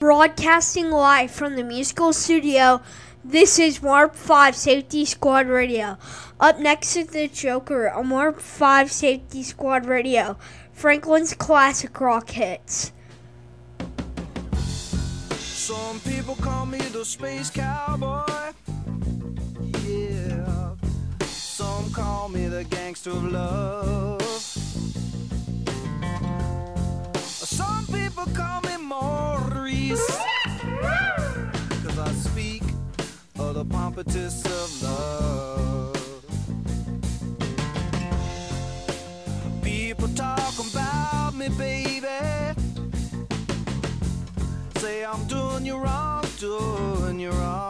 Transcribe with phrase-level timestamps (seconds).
[0.00, 2.80] Broadcasting live from the musical studio,
[3.22, 5.98] this is Warp 5 Safety Squad Radio.
[6.40, 10.38] Up next is the Joker on Warp 5 Safety Squad Radio,
[10.72, 12.92] Franklin's classic rock hits.
[15.36, 18.24] Some people call me the space cowboy.
[19.84, 20.76] Yeah.
[21.26, 24.22] Some call me the gangster of love.
[27.20, 28.59] Some people call
[29.90, 30.18] Maurice.
[31.82, 32.62] Cause I speak
[33.38, 35.96] of the pompatus of love.
[39.62, 42.06] People talk about me, baby.
[44.76, 47.69] Say I'm doing you wrong, doing you wrong.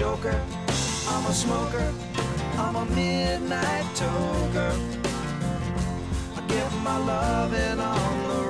[0.00, 0.42] Joker,
[1.08, 1.92] I'm a smoker,
[2.56, 4.72] I'm a midnight toker.
[6.34, 8.49] I get my loving on the run.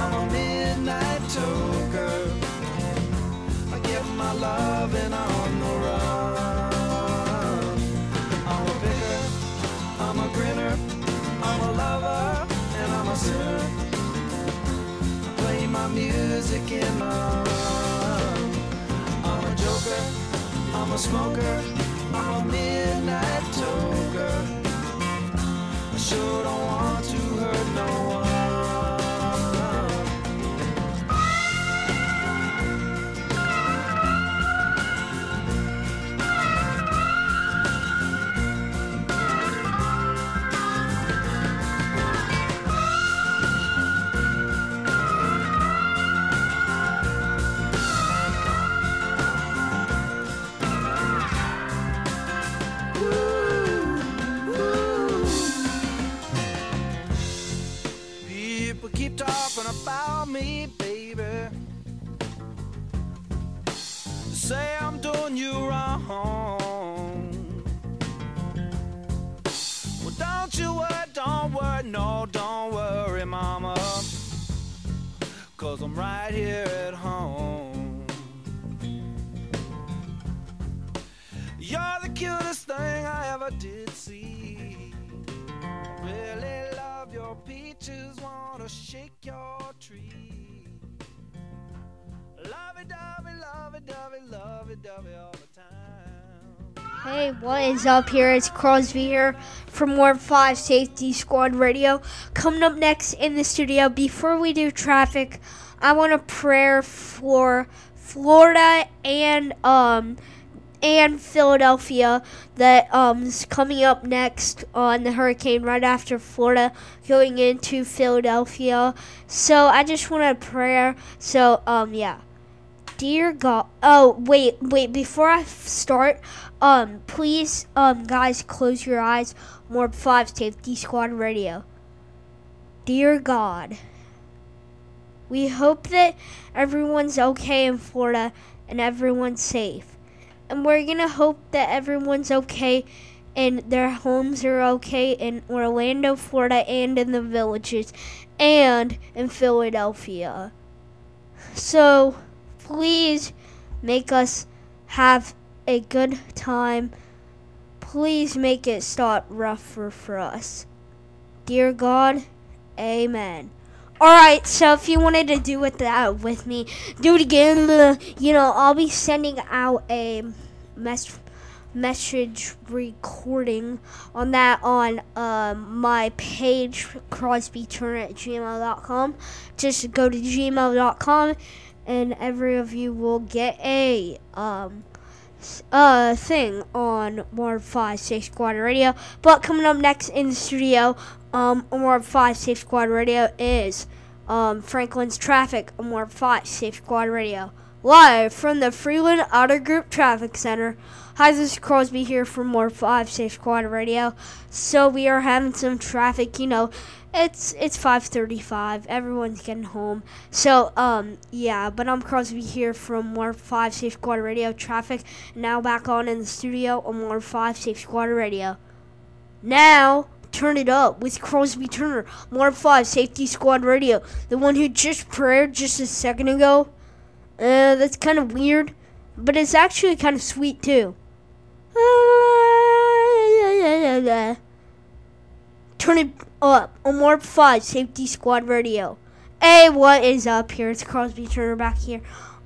[0.00, 2.18] I'm a midnight toker.
[3.74, 7.76] I get my loving on the run.
[8.52, 9.20] I'm a picker,
[10.04, 10.74] I'm a grinner,
[11.48, 12.46] I'm a lover,
[12.80, 13.62] and I'm a sinner.
[15.26, 18.40] I play my music in the sun.
[19.24, 20.02] I'm a joker,
[20.78, 21.54] I'm a smoker,
[22.14, 24.36] I'm a midnight toker.
[25.94, 26.87] I sure don't want
[75.98, 78.06] right here at home.
[81.58, 84.94] You're the cutest thing I ever did see.
[86.02, 90.68] Really love your peaches, wanna shake your tree.
[92.44, 96.88] Love it, dovey, love it, dovey, love it, dovey all the time.
[97.02, 98.32] Hey, what is up here?
[98.32, 99.34] It's Crosby here
[99.66, 102.00] from Warp 5 Safety Squad Radio.
[102.34, 105.40] Coming up next in the studio, before we do traffic,
[105.80, 110.16] I want a prayer for Florida and um
[110.80, 112.22] and Philadelphia
[112.56, 116.72] that um is coming up next on the hurricane right after Florida
[117.06, 118.94] going into Philadelphia.
[119.26, 120.96] So I just want a prayer.
[121.18, 122.20] So um yeah.
[122.96, 123.66] Dear God.
[123.80, 124.92] Oh, wait, wait.
[124.92, 126.20] Before I start,
[126.60, 129.36] um, please, um, guys, close your eyes.
[129.70, 131.62] More five safety squad radio.
[132.84, 133.78] Dear God,
[135.28, 136.16] we hope that
[136.54, 138.32] everyone's okay in Florida
[138.68, 139.96] and everyone's safe.
[140.48, 142.84] And we're gonna hope that everyone's okay
[143.36, 147.92] and their homes are okay in Orlando, Florida, and in the villages,
[148.38, 150.50] and in Philadelphia.
[151.54, 152.16] So,
[152.58, 153.32] please
[153.80, 154.48] make us
[154.86, 155.34] have
[155.68, 156.90] a good time.
[157.78, 160.66] Please make it stop rougher for us.
[161.46, 162.24] Dear God,
[162.76, 163.50] amen.
[164.00, 166.66] Alright, so if you wanted to do it that with me,
[167.00, 167.98] do it again.
[168.20, 170.22] You know, I'll be sending out a
[170.76, 171.18] mess
[171.74, 173.78] message recording
[174.14, 179.14] on that on um, my page crosbyturner at gmail.com
[179.56, 181.36] just go to gmail.com
[181.86, 184.82] and every of you will get a um
[185.70, 190.96] uh thing on more five Six squad radio but coming up next in the studio
[191.32, 193.86] um more five safe squad radio is
[194.28, 197.50] um franklin's traffic more five safe squad radio
[197.82, 200.76] live from the freeland outer group traffic center
[201.18, 204.14] Hi, this is Crosby here from more Five Safe Squad Radio.
[204.50, 206.38] So we are having some traffic.
[206.38, 206.70] You know,
[207.12, 208.86] it's it's 5:35.
[208.86, 210.04] Everyone's getting home.
[210.30, 215.02] So um yeah, but I'm Crosby here from more Five Safe Squad Radio traffic.
[215.34, 218.56] Now back on in the studio on more Five Safe Squad Radio.
[219.42, 224.68] Now turn it up with Crosby Turner, more Five Safety Squad Radio, the one who
[224.68, 226.68] just prayed just a second ago.
[227.38, 228.74] Uh, that's kind of weird,
[229.16, 230.94] but it's actually kind of sweet too.
[235.78, 236.10] Turn it
[236.42, 238.98] up on Warp 5 Safety Squad Radio.
[239.40, 240.70] Hey, what is up here?
[240.70, 242.00] It's Crosby Turner back here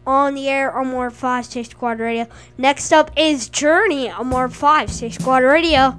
[0.06, 2.26] on the air on Warp 5 Safety Squad Radio.
[2.58, 5.98] Next up is Journey on Warp 5 Safety Squad Radio.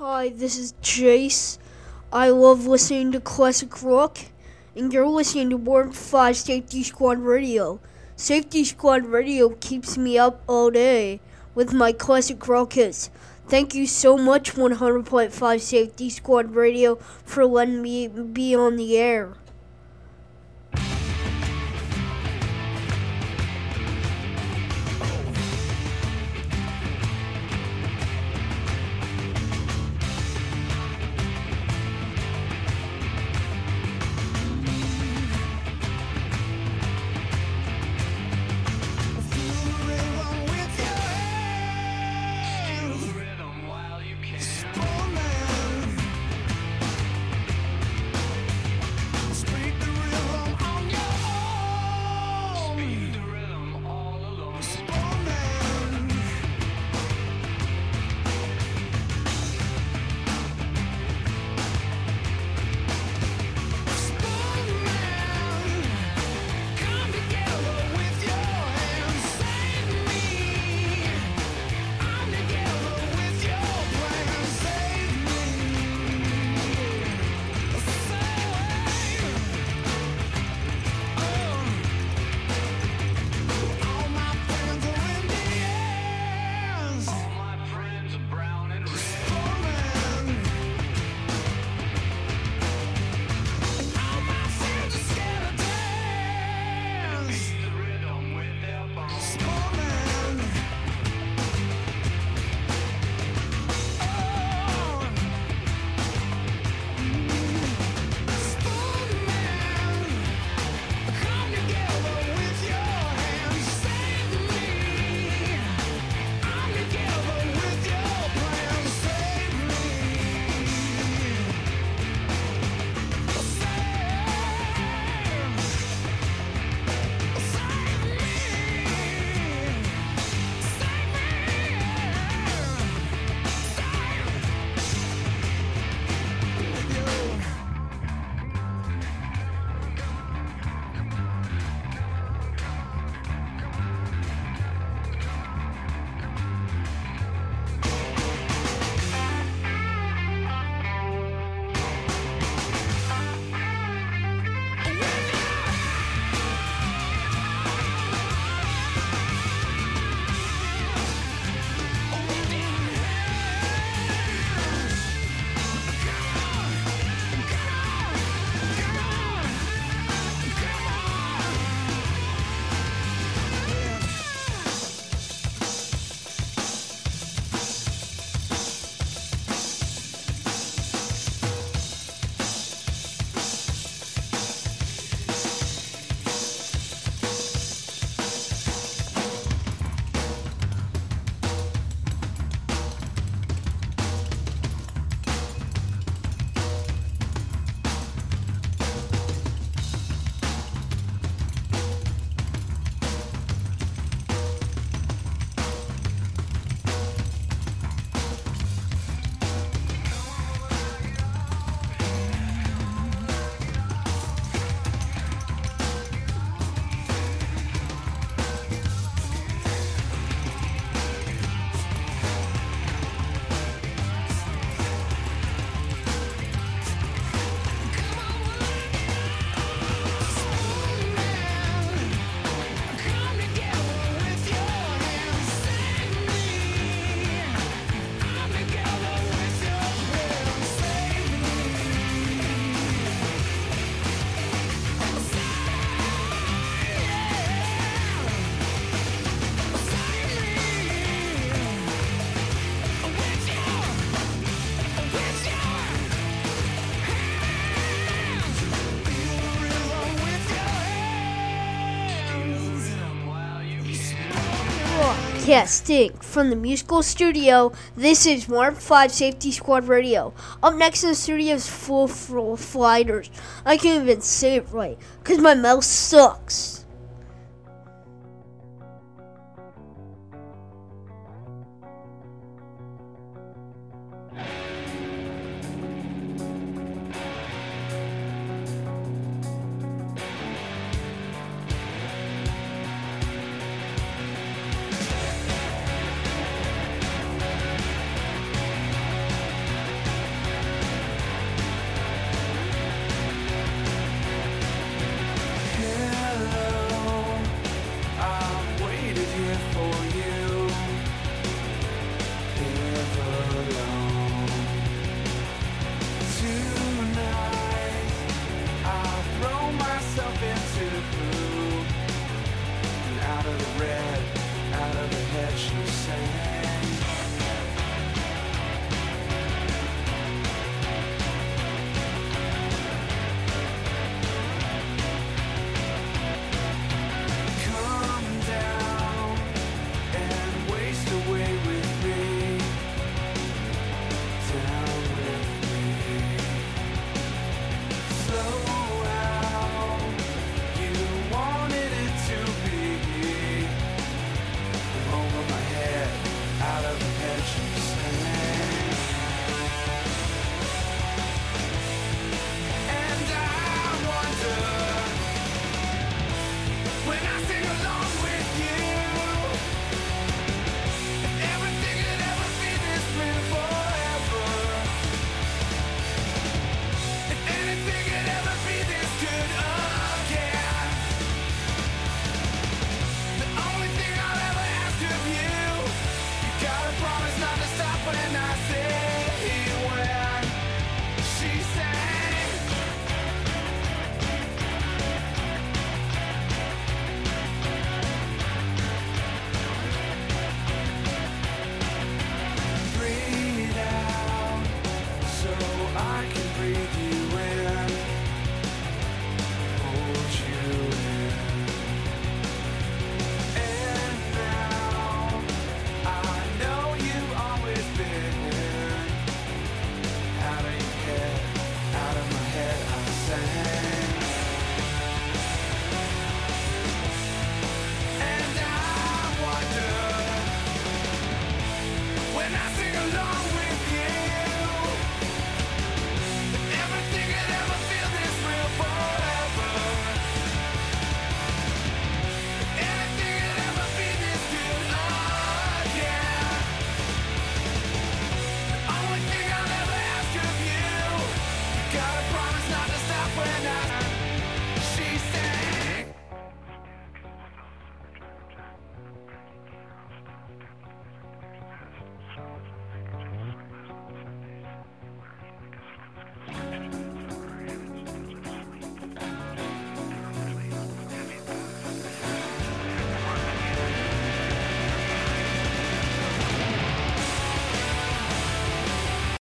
[0.00, 1.58] Hi, this is Jace.
[2.10, 4.16] I love listening to classic rock,
[4.74, 7.80] and you're listening to Ward 5 Safety Squad Radio.
[8.16, 11.20] Safety Squad Radio keeps me up all day
[11.54, 13.10] with my classic rock hits.
[13.46, 16.94] Thank you so much, 100.5 Safety Squad Radio,
[17.26, 19.34] for letting me be on the air.
[265.50, 270.32] Broadcasting from the musical studio, this is Warm 5 Safety Squad Radio.
[270.62, 273.32] Up next in the studio is Full Flow Fighters.
[273.66, 276.79] I can't even say it right, because my mouth sucks.